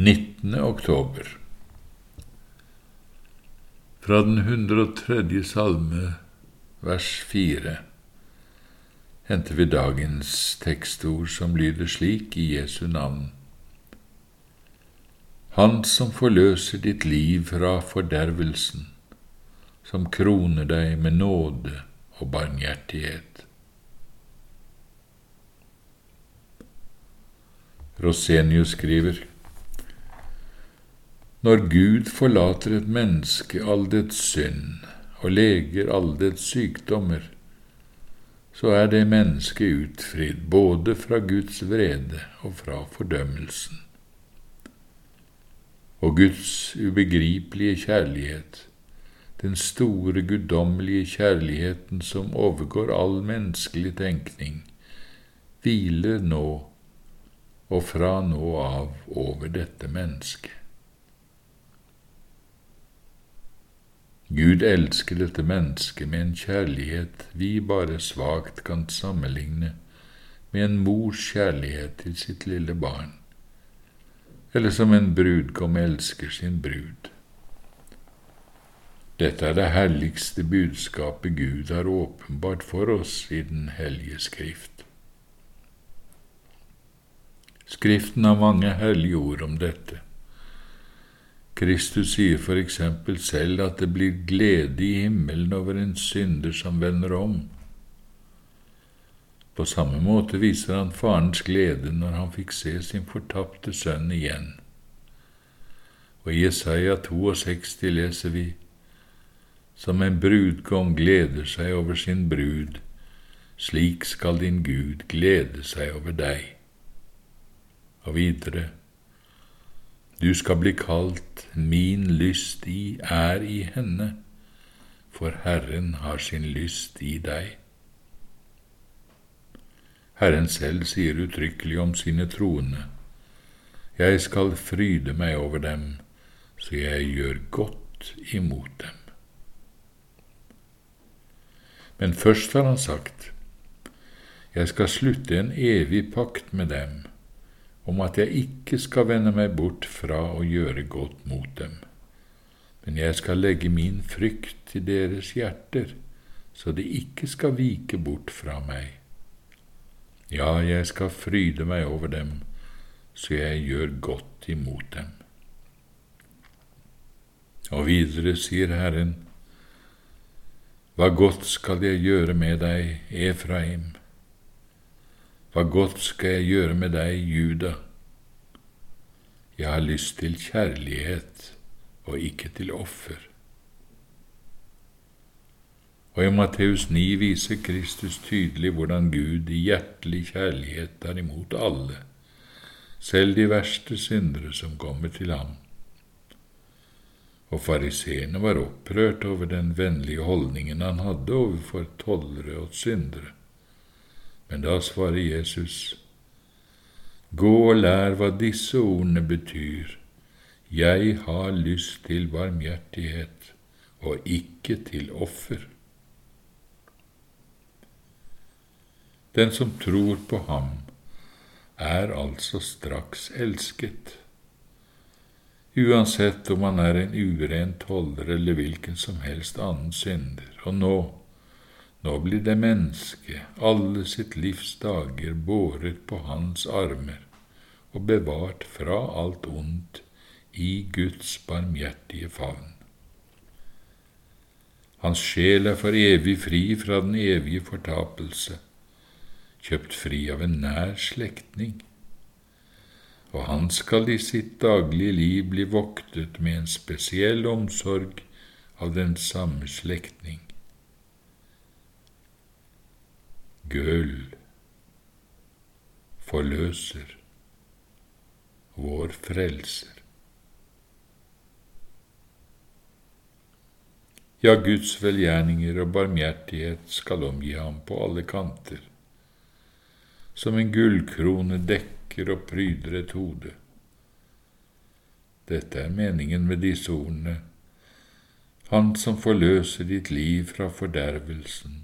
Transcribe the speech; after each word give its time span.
19. 0.00 0.54
oktober 0.54 1.38
Fra 4.00 4.22
den 4.22 4.38
103. 4.38 5.44
salme, 5.44 6.12
vers 6.80 7.22
4, 7.26 7.72
henter 9.22 9.54
vi 9.54 9.64
dagens 9.64 10.58
tekstord 10.62 11.26
som 11.34 11.56
lyder 11.58 11.90
slik 11.90 12.36
i 12.36 12.44
Jesu 12.54 12.86
navn. 12.86 13.32
Han 15.56 15.82
som 15.84 16.12
forløser 16.14 16.78
ditt 16.84 17.02
liv 17.04 17.48
fra 17.50 17.80
fordervelsen, 17.82 18.84
som 19.82 20.06
kroner 20.14 20.68
deg 20.70 20.94
med 21.02 21.16
nåde 21.18 21.74
og 22.20 22.30
barmhjertighet. 22.36 23.42
Rosenius 27.98 28.76
skriver 28.78 29.18
når 31.46 31.68
Gud 31.70 32.08
forlater 32.10 32.72
et 32.80 32.88
menneske 32.90 33.60
all 33.62 33.84
dets 33.90 34.18
synd 34.32 34.80
og 35.22 35.30
leger 35.30 35.90
all 35.94 36.16
dets 36.18 36.42
sykdommer, 36.50 37.28
så 38.58 38.72
er 38.74 38.88
det 38.90 39.04
mennesket 39.06 39.84
utfridd 39.84 40.40
både 40.50 40.96
fra 40.98 41.20
Guds 41.22 41.60
vrede 41.70 42.24
og 42.42 42.56
fra 42.58 42.80
fordømmelsen. 42.90 43.78
Og 46.02 46.16
Guds 46.18 46.74
ubegripelige 46.74 47.76
kjærlighet, 47.86 48.64
den 49.42 49.54
store 49.56 50.22
guddommelige 50.26 51.06
kjærligheten 51.06 52.02
som 52.02 52.34
overgår 52.34 52.90
all 52.90 53.20
menneskelig 53.22 53.94
tenkning, 54.02 54.64
hviler 55.62 56.18
nå 56.18 56.46
og 57.68 57.82
fra 57.94 58.16
nå 58.26 58.54
av 58.58 58.94
over 59.14 59.54
dette 59.54 59.86
mennesket. 59.86 60.57
Gud 64.28 64.62
elsker 64.62 65.16
dette 65.16 65.42
mennesket 65.42 66.08
med 66.08 66.20
en 66.20 66.32
kjærlighet 66.36 67.22
vi 67.32 67.60
bare 67.64 67.96
svakt 68.00 68.60
kan 68.64 68.84
sammenligne 68.92 69.72
med 70.52 70.64
en 70.64 70.78
mors 70.84 71.22
kjærlighet 71.32 71.94
til 72.02 72.16
sitt 72.16 72.44
lille 72.46 72.74
barn, 72.74 73.14
eller 74.52 74.70
som 74.70 74.92
en 74.92 75.14
brudgom 75.16 75.76
elsker 75.80 76.28
sin 76.32 76.58
brud. 76.64 77.08
Dette 79.18 79.48
er 79.48 79.56
det 79.56 79.70
herligste 79.74 80.44
budskapet 80.44 81.36
Gud 81.36 81.72
har 81.74 81.88
åpenbart 81.88 82.62
for 82.62 82.92
oss 83.00 83.30
i 83.32 83.40
Den 83.42 83.68
hellige 83.78 84.18
Skrift. 84.18 84.84
Skriften 87.66 88.24
har 88.24 88.36
mange 88.40 88.74
hellige 88.74 89.16
ord 89.16 89.42
om 89.42 89.56
dette. 89.58 90.00
Kristus 91.58 92.12
sier 92.14 92.38
for 92.38 92.54
eksempel 92.60 93.16
selv 93.18 93.64
at 93.64 93.80
det 93.82 93.88
blir 93.90 94.20
glede 94.26 94.84
i 94.84 94.92
himmelen 95.02 95.52
over 95.52 95.74
en 95.74 95.96
synder 95.98 96.52
som 96.54 96.78
vender 96.80 97.14
om. 97.16 97.40
På 99.58 99.64
samme 99.66 99.98
måte 100.00 100.38
viser 100.38 100.76
han 100.76 100.92
farens 100.94 101.42
glede 101.42 101.90
når 101.90 102.14
han 102.14 102.30
fikk 102.30 102.54
se 102.54 102.76
sin 102.86 103.08
fortapte 103.10 103.74
sønn 103.74 104.12
igjen. 104.14 104.52
Og 106.22 106.30
i 106.30 106.44
Jesaja 106.44 106.94
62 107.08 107.82
leser 107.90 108.34
vi 108.36 108.46
som 109.78 110.02
en 110.02 110.20
brudgom 110.22 110.94
gleder 110.94 111.46
seg 111.46 111.74
over 111.74 111.98
sin 111.98 112.28
brud, 112.30 112.78
slik 113.58 114.06
skal 114.06 114.38
din 114.38 114.62
Gud 114.62 115.08
glede 115.10 115.66
seg 115.66 115.94
over 115.98 116.14
deg. 116.14 116.54
Og 118.06 118.14
videre, 118.14 118.68
du 120.20 120.34
skal 120.34 120.56
bli 120.56 120.72
kalt 120.72 121.46
Min 121.54 122.06
lyst 122.18 122.66
i 122.66 122.98
er 123.02 123.42
i 123.42 123.62
henne, 123.74 124.16
for 125.10 125.34
Herren 125.44 125.94
har 126.02 126.18
sin 126.18 126.42
lyst 126.42 127.02
i 127.02 127.18
deg. 127.22 127.56
Herren 130.18 130.48
selv 130.50 130.86
sier 130.90 131.18
uttrykkelig 131.22 131.80
om 131.80 131.94
sine 131.94 132.26
troende, 132.26 132.84
Jeg 133.98 134.20
skal 134.20 134.56
fryde 134.56 135.12
meg 135.12 135.36
over 135.36 135.58
dem, 135.58 135.96
så 136.58 136.76
jeg 136.76 137.06
gjør 137.14 137.38
godt 137.50 138.14
imot 138.32 138.70
dem. 138.78 138.94
Men 141.98 142.14
først 142.14 142.52
har 142.52 142.62
han 142.62 142.78
sagt, 142.78 143.32
Jeg 144.54 144.68
skal 144.68 144.88
slutte 144.88 145.38
en 145.38 145.52
evig 145.52 146.12
pakt 146.14 146.52
med 146.52 146.66
dem 146.66 147.06
om 147.88 148.02
at 148.04 148.18
jeg 148.20 148.28
ikke 148.42 148.78
skal 148.80 149.08
vende 149.08 149.32
meg 149.32 149.54
bort 149.56 149.86
fra 149.88 150.20
å 150.36 150.44
gjøre 150.44 150.84
godt 150.92 151.24
mot 151.28 151.48
dem, 151.56 151.78
men 152.84 153.00
jeg 153.00 153.16
skal 153.16 153.40
legge 153.40 153.70
min 153.72 154.02
frykt 154.04 154.60
til 154.68 154.84
deres 154.84 155.32
hjerter, 155.36 155.94
så 156.52 156.72
de 156.76 156.84
ikke 157.00 157.28
skal 157.30 157.56
vike 157.56 158.00
bort 158.00 158.32
fra 158.34 158.58
meg. 158.64 158.98
Ja, 160.28 160.58
jeg 160.60 160.84
skal 160.90 161.08
fryde 161.08 161.64
meg 161.64 161.86
over 161.88 162.10
dem, 162.12 162.42
så 163.16 163.38
jeg 163.38 163.64
gjør 163.64 163.94
godt 164.04 164.48
imot 164.52 164.90
dem. 164.92 165.14
Og 167.70 167.86
videre 167.88 168.36
sier 168.36 168.72
Herren, 168.72 169.16
Hva 170.98 171.12
godt 171.14 171.44
skal 171.46 171.84
jeg 171.84 172.00
gjøre 172.02 172.34
med 172.34 172.58
deg, 172.58 173.04
Efraim? 173.14 173.92
Hva 175.58 175.64
godt 175.66 175.98
skal 175.98 176.36
jeg 176.36 176.44
gjøre 176.46 176.74
med 176.78 176.92
deg, 176.94 177.16
Juda? 177.26 177.72
Jeg 179.58 179.72
har 179.72 179.80
lyst 179.82 180.20
til 180.20 180.36
kjærlighet 180.38 181.48
og 182.06 182.20
ikke 182.22 182.52
til 182.54 182.68
offer. 182.70 183.16
Og 186.14 186.28
i 186.28 186.30
Matteus 186.30 186.84
9 186.94 187.02
viser 187.18 187.58
Kristus 187.66 188.20
tydelig 188.22 188.70
hvordan 188.76 189.08
Gud 189.10 189.50
i 189.50 189.64
hjertelig 189.64 190.28
kjærlighet 190.28 190.94
tar 191.02 191.18
imot 191.18 191.56
alle, 191.58 191.96
selv 193.00 193.34
de 193.34 193.48
verste 193.50 193.98
syndere 193.98 194.52
som 194.54 194.76
kommer 194.78 195.10
til 195.16 195.32
ham. 195.34 195.56
Og 197.50 197.64
fariseerne 197.66 198.44
var 198.46 198.62
opprørt 198.62 199.26
over 199.26 199.50
den 199.50 199.74
vennlige 199.74 200.22
holdningen 200.22 200.86
han 200.86 201.02
hadde 201.02 201.34
overfor 201.34 201.90
tollere 202.04 202.60
og 202.62 202.70
syndere. 202.70 203.34
Men 204.48 204.64
da 204.64 204.80
svarer 204.80 205.20
Jesus, 205.20 205.96
Gå 207.30 207.50
og 207.70 207.82
lær 207.82 208.14
hva 208.16 208.30
disse 208.40 208.80
ordene 208.80 209.20
betyr. 209.20 209.98
Jeg 210.72 211.18
har 211.26 211.50
lyst 211.52 212.06
til 212.06 212.28
barmhjertighet 212.32 213.52
og 214.00 214.24
ikke 214.24 214.78
til 214.88 215.10
offer. 215.12 215.60
Den 219.36 219.52
som 219.52 219.74
tror 219.80 220.16
på 220.28 220.40
ham, 220.48 220.70
er 221.78 222.10
altså 222.10 222.58
straks 222.60 223.28
elsket, 223.36 224.16
uansett 225.78 226.48
om 226.50 226.64
han 226.66 226.80
er 226.82 226.96
en 227.04 227.14
uren 227.14 227.76
toller 227.78 228.32
eller 228.34 228.56
hvilken 228.58 228.96
som 228.98 229.20
helst 229.22 229.60
annen 229.62 229.92
synder. 229.94 230.48
Og 230.66 230.74
nå, 230.74 230.96
nå 232.06 232.18
blir 232.22 232.42
det 232.46 232.54
menneske, 232.58 233.40
alle 233.58 234.04
sitt 234.06 234.36
livs 234.38 234.76
dager 234.82 235.34
båret 235.34 236.04
på 236.06 236.20
hans 236.28 236.66
armer 236.66 237.24
og 237.92 238.04
bevart 238.06 238.64
fra 238.68 238.98
alt 239.22 239.46
ondt 239.50 240.02
i 240.54 240.86
Guds 240.92 241.38
barmhjertige 241.48 242.30
favn. 242.30 242.74
Hans 245.02 245.20
sjel 245.22 245.70
er 245.70 245.76
for 245.78 245.94
evig 245.94 246.38
fri 246.42 246.62
fra 246.78 246.98
den 247.04 247.14
evige 247.18 247.62
fortapelse, 247.66 248.58
kjøpt 249.62 249.94
fri 249.94 250.24
av 250.34 250.42
en 250.42 250.58
nær 250.64 250.96
slektning, 250.98 251.78
og 253.30 253.44
han 253.46 253.68
skal 253.74 254.08
i 254.10 254.18
sitt 254.22 254.56
daglige 254.62 255.14
liv 255.14 255.50
bli 255.52 255.68
voktet 255.70 256.40
med 256.42 256.62
en 256.62 256.70
spesiell 256.70 257.46
omsorg 257.46 258.22
av 258.82 258.94
den 258.96 259.14
samme 259.20 259.68
slektning. 259.70 260.47
Gøl, 263.68 264.34
forløser, 266.24 267.16
vår 268.76 269.16
frelser. 269.26 269.98
Ja, 274.40 274.54
Guds 274.54 274.92
velgjerninger 275.02 275.80
og 275.82 275.90
barmhjertighet 275.96 276.84
skal 276.86 277.24
omgi 277.26 277.56
ham 277.58 277.80
på 277.84 277.98
alle 278.04 278.22
kanter. 278.22 278.78
Som 280.38 280.60
en 280.60 280.70
gullkrone 280.72 281.58
dekker 281.66 282.30
og 282.36 282.44
pryder 282.46 283.00
et 283.00 283.16
hode. 283.18 283.52
Dette 285.50 285.82
er 285.82 285.90
meningen 285.90 286.46
med 286.46 286.62
disse 286.62 286.92
ordene. 286.94 287.40
Han 288.70 288.94
som 289.00 289.18
forløser 289.18 289.88
ditt 289.88 290.12
liv 290.14 290.46
fra 290.52 290.68
fordervelsen, 290.70 291.82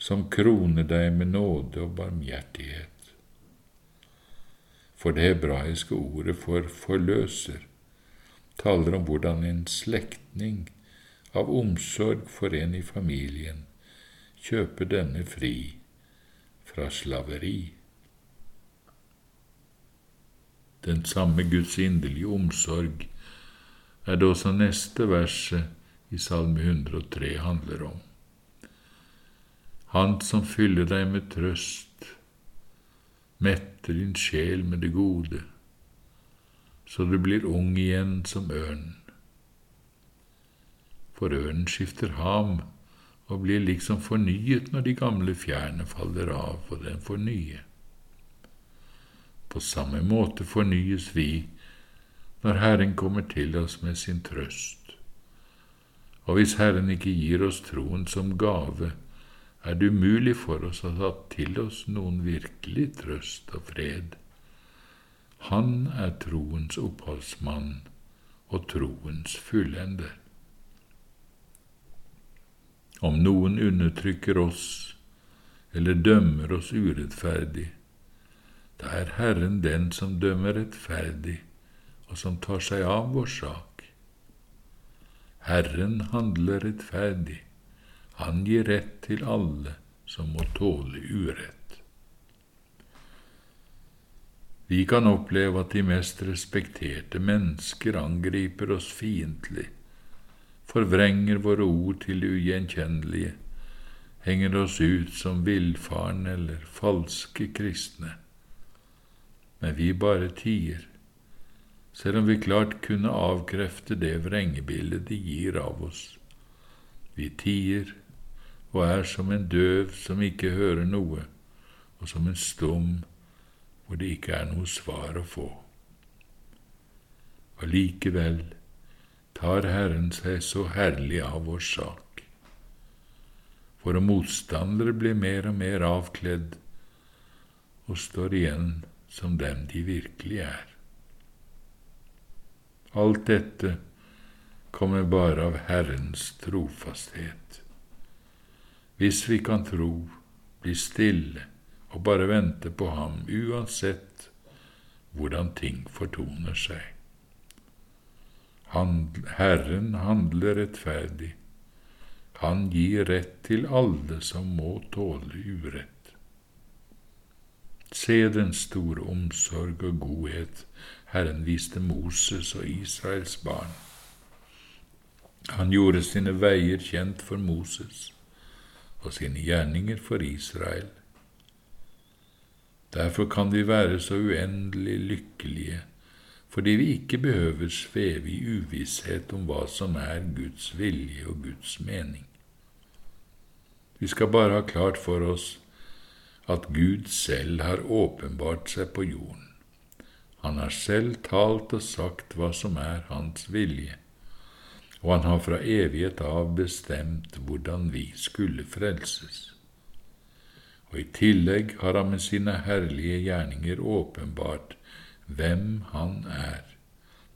som 0.00 0.30
kroner 0.32 0.86
deg 0.88 1.12
med 1.12 1.34
nåde 1.34 1.84
og 1.84 1.96
barmhjertighet. 1.98 3.10
For 4.96 5.16
det 5.16 5.26
hebraiske 5.26 5.96
ordet 5.96 6.36
for 6.40 6.68
forløser 6.72 7.66
taler 8.60 8.96
om 8.96 9.04
hvordan 9.08 9.44
en 9.44 9.66
slektning 9.68 10.68
av 11.36 11.52
omsorg 11.52 12.24
for 12.28 12.56
en 12.56 12.74
i 12.76 12.82
familien 12.84 13.66
kjøper 14.40 14.88
denne 14.88 15.24
fri 15.28 15.54
fra 16.68 16.88
slaveri. 16.92 17.72
Den 20.84 21.04
samme 21.04 21.44
Guds 21.44 21.76
inderlige 21.78 22.28
omsorg 22.40 23.08
er 24.08 24.16
det 24.16 24.28
også 24.32 24.52
neste 24.56 25.08
verset 25.08 25.68
i 26.10 26.18
Salme 26.18 26.64
103 26.64 27.36
handler 27.44 27.84
om. 27.92 27.98
Han 29.90 30.20
som 30.22 30.44
fyller 30.46 30.86
deg 30.86 31.08
med 31.10 31.30
trøst, 31.34 32.04
metter 33.42 33.96
din 33.96 34.12
sjel 34.14 34.62
med 34.62 34.84
det 34.84 34.92
gode, 34.94 35.40
så 36.86 37.06
du 37.10 37.16
blir 37.18 37.46
ung 37.46 37.72
igjen 37.78 38.20
som 38.26 38.50
ørnen. 38.54 39.00
For 41.18 41.34
ørnen 41.34 41.66
skifter 41.66 42.14
ham 42.20 42.60
og 43.26 43.42
blir 43.42 43.60
liksom 43.66 43.98
fornyet 44.02 44.70
når 44.72 44.86
de 44.86 44.94
gamle 44.98 45.34
fjærene 45.34 45.86
faller 45.86 46.30
av, 46.34 46.62
og 46.70 46.86
den 46.86 47.02
får 47.02 47.20
nye. 47.26 47.60
På 49.50 49.60
samme 49.60 50.00
måte 50.06 50.46
fornyes 50.46 51.10
vi 51.16 51.48
når 52.42 52.62
Herren 52.62 52.96
kommer 52.96 53.26
til 53.26 53.58
oss 53.58 53.80
med 53.82 53.98
sin 53.98 54.22
trøst. 54.22 54.94
Og 56.24 56.38
hvis 56.38 56.60
Herren 56.62 56.90
ikke 56.94 57.10
gir 57.10 57.42
oss 57.42 57.58
troen 57.66 58.06
som 58.06 58.36
gave, 58.38 58.92
er 59.64 59.74
det 59.74 59.90
umulig 59.92 60.36
for 60.40 60.64
oss 60.64 60.82
å 60.84 60.92
ta 60.96 61.10
til 61.32 61.58
oss 61.60 61.84
noen 61.88 62.22
virkelig 62.24 62.86
trøst 63.02 63.52
og 63.56 63.68
fred. 63.72 64.16
Han 65.50 65.88
er 65.96 66.14
troens 66.20 66.78
oppholdsmann 66.80 67.82
og 68.48 68.68
troens 68.72 69.36
fullender. 69.36 70.16
Om 73.00 73.20
noen 73.24 73.58
undertrykker 73.60 74.40
oss 74.40 74.64
eller 75.72 75.94
dømmer 75.94 76.52
oss 76.52 76.72
urettferdig, 76.72 77.70
da 78.80 78.90
er 78.96 79.12
Herren 79.16 79.60
den 79.64 79.90
som 79.92 80.18
dømmer 80.20 80.56
rettferdig, 80.56 81.40
og 82.08 82.18
som 82.18 82.40
tar 82.42 82.62
seg 82.64 82.82
av 82.82 83.12
vår 83.14 83.28
sak. 83.30 83.84
Herren 85.46 86.00
handler 86.12 86.64
rettferdig, 86.64 87.38
han 88.24 88.44
gir 88.46 88.64
rett 88.68 89.00
til 89.06 89.24
alle 89.24 89.76
som 90.08 90.30
må 90.34 90.46
tåle 90.56 91.00
urett. 91.00 91.56
Vi 94.70 94.84
kan 94.86 95.08
oppleve 95.10 95.64
at 95.64 95.74
de 95.74 95.82
mest 95.82 96.22
respekterte 96.22 97.18
mennesker 97.18 97.98
angriper 97.98 98.70
oss 98.76 98.86
fiendtlig, 98.94 99.66
forvrenger 100.70 101.42
våre 101.42 101.66
ord 101.66 102.04
til 102.04 102.22
det 102.22 102.30
ugjenkjennelige, 102.38 103.34
henger 104.22 104.56
oss 104.62 104.80
ut 104.80 105.14
som 105.16 105.42
villfarne 105.46 106.36
eller 106.38 106.66
falske 106.78 107.50
kristne 107.56 108.14
men 109.60 109.74
vi 109.74 109.92
bare 109.92 110.30
tier, 110.32 110.86
selv 111.92 112.18
om 112.18 112.26
vi 112.26 112.38
klart 112.40 112.78
kunne 112.84 113.12
avkrefte 113.12 113.96
det 114.00 114.14
vrengebildet 114.24 115.04
de 115.10 115.18
gir 115.20 115.58
av 115.60 115.82
oss. 115.84 116.04
Vi 117.14 117.28
tier 117.42 117.92
og 118.70 118.84
er 118.86 119.02
som 119.08 119.32
en 119.34 119.48
døv 119.50 119.94
som 119.96 120.22
ikke 120.22 120.52
hører 120.54 120.86
noe, 120.86 121.24
og 121.98 122.08
som 122.08 122.28
en 122.30 122.38
stum 122.38 123.00
hvor 123.86 123.98
det 123.98 124.12
ikke 124.14 124.36
er 124.36 124.46
noe 124.52 124.68
svar 124.70 125.18
å 125.18 125.24
få. 125.26 125.48
Og 127.60 127.66
likevel 127.66 128.44
tar 129.36 129.66
Herren 129.66 130.12
seg 130.14 130.38
så 130.46 130.68
herlig 130.76 131.18
av 131.26 131.42
vår 131.48 131.64
sak. 131.66 132.22
Våre 133.82 134.02
motstandere 134.04 134.94
blir 134.94 135.16
mer 135.18 135.48
og 135.50 135.56
mer 135.58 135.84
avkledd 135.84 136.56
og 137.90 137.98
står 137.98 138.36
igjen 138.38 138.68
som 139.10 139.38
dem 139.40 139.64
de 139.72 139.82
virkelig 139.86 140.42
er. 140.46 140.66
Alt 143.00 143.26
dette 143.26 143.76
kommer 144.70 145.02
bare 145.02 145.48
av 145.50 145.58
Herrens 145.66 146.30
trofasthet. 146.42 147.60
Hvis 149.00 149.28
vi 149.28 149.38
kan 149.38 149.62
tro, 149.64 150.10
bli 150.60 150.74
stille 150.76 151.46
og 151.88 152.02
bare 152.04 152.26
vente 152.28 152.68
på 152.68 152.90
ham, 152.92 153.22
uansett 153.32 154.26
hvordan 155.16 155.54
ting 155.56 155.86
fortoner 155.88 156.52
seg. 156.52 156.82
Herren 159.38 159.94
handler 159.94 160.60
rettferdig. 160.60 161.30
Han 162.44 162.68
gir 162.76 163.08
rett 163.08 163.40
til 163.48 163.64
alle 163.64 164.20
som 164.20 164.52
må 164.60 164.76
tåle 164.92 165.42
urett. 165.48 166.12
Se 167.96 168.20
den 168.28 168.52
store 168.52 169.08
omsorg 169.16 169.80
og 169.80 169.98
godhet 170.04 170.66
Herren 171.16 171.46
viste 171.48 171.80
Moses 171.80 172.52
og 172.54 172.68
Israels 172.68 173.40
barn. 173.48 173.72
Han 175.56 175.72
gjorde 175.72 176.04
sine 176.04 176.36
veier 176.36 176.78
kjent 176.92 177.24
for 177.24 177.40
Moses 177.40 178.10
og 179.00 179.12
sine 179.16 179.40
gjerninger 179.40 180.00
for 180.02 180.22
Israel. 180.22 180.88
Derfor 182.94 183.28
kan 183.30 183.52
vi 183.52 183.66
være 183.68 184.00
så 184.00 184.14
uendelig 184.14 184.98
lykkelige, 184.98 185.80
fordi 186.48 186.70
vi 186.70 186.86
ikke 186.92 187.18
behøver 187.18 187.68
sveve 187.68 188.30
i 188.30 188.40
uvisshet 188.58 189.32
om 189.32 189.46
hva 189.46 189.66
som 189.70 189.94
er 189.96 190.24
Guds 190.36 190.72
vilje 190.78 191.26
og 191.26 191.42
Guds 191.44 191.80
mening. 191.80 192.26
Vi 193.98 194.08
skal 194.08 194.32
bare 194.32 194.58
ha 194.58 194.60
klart 194.66 194.98
for 194.98 195.22
oss 195.32 195.60
at 196.48 196.66
Gud 196.74 197.06
selv 197.06 197.62
har 197.62 197.84
åpenbart 197.86 198.70
seg 198.72 198.90
på 198.96 199.04
jorden. 199.06 199.46
Han 200.42 200.56
har 200.58 200.72
selv 200.74 201.20
talt 201.22 201.72
og 201.76 201.82
sagt 201.84 202.34
hva 202.34 202.50
som 202.56 202.78
er 202.80 203.04
hans 203.10 203.46
vilje, 203.52 203.98
og 205.00 205.12
han 205.14 205.28
har 205.28 205.38
fra 205.44 205.60
evighet 205.60 206.20
av 206.20 206.52
bestemt 206.56 207.38
hvordan 207.46 207.88
vi 207.94 208.10
skulle 208.16 208.66
frelses. 208.68 209.50
Og 210.90 211.00
i 211.00 211.06
tillegg 211.14 211.76
har 211.80 211.96
han 211.96 212.10
med 212.12 212.22
sine 212.24 212.58
herlige 212.66 213.20
gjerninger 213.24 213.80
åpenbart 213.80 214.76
hvem 215.26 215.82
han 215.92 216.24
er, 216.26 216.64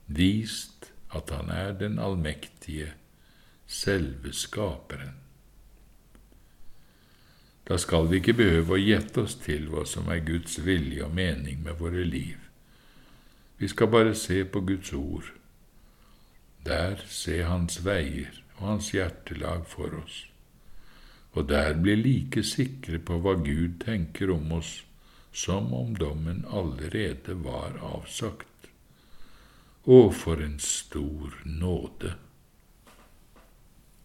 vist 0.07 0.91
at 1.15 1.31
han 1.31 1.51
er 1.51 1.77
den 1.79 1.99
allmektige, 2.03 2.93
selve 3.67 4.33
Skaperen. 4.33 5.15
Da 7.65 7.79
skal 7.81 8.11
vi 8.11 8.19
ikke 8.21 8.37
behøve 8.37 8.77
å 8.77 8.83
gjette 8.83 9.23
oss 9.25 9.39
til 9.41 9.71
hva 9.73 9.87
som 9.89 10.11
er 10.13 10.21
Guds 10.27 10.59
vilje 10.67 11.07
og 11.07 11.15
mening 11.17 11.63
med 11.65 11.79
våre 11.81 12.05
liv. 12.05 12.37
Vi 13.57 13.71
skal 13.73 13.89
bare 13.89 14.13
se 14.19 14.43
på 14.45 14.61
Guds 14.61 14.93
ord. 14.93 15.31
Der 16.65 17.03
se 17.09 17.43
Hans 17.45 17.83
veier 17.85 18.33
og 18.57 18.69
Hans 18.69 18.91
hjertelag 18.95 19.67
for 19.69 19.99
oss, 20.01 20.23
og 21.35 21.49
der 21.51 21.77
bli 21.77 21.97
like 22.01 22.45
sikre 22.47 22.99
på 22.99 23.19
hva 23.21 23.35
Gud 23.45 23.81
tenker 23.85 24.33
om 24.33 24.53
oss, 24.59 24.79
som 25.35 25.73
om 25.75 25.97
dommen 25.99 26.45
allerede 26.49 27.35
var 27.45 27.77
avsagt. 27.83 28.71
Å, 29.85 29.99
for 30.15 30.41
en 30.41 30.57
stor 30.63 31.35
nåde! 31.45 32.15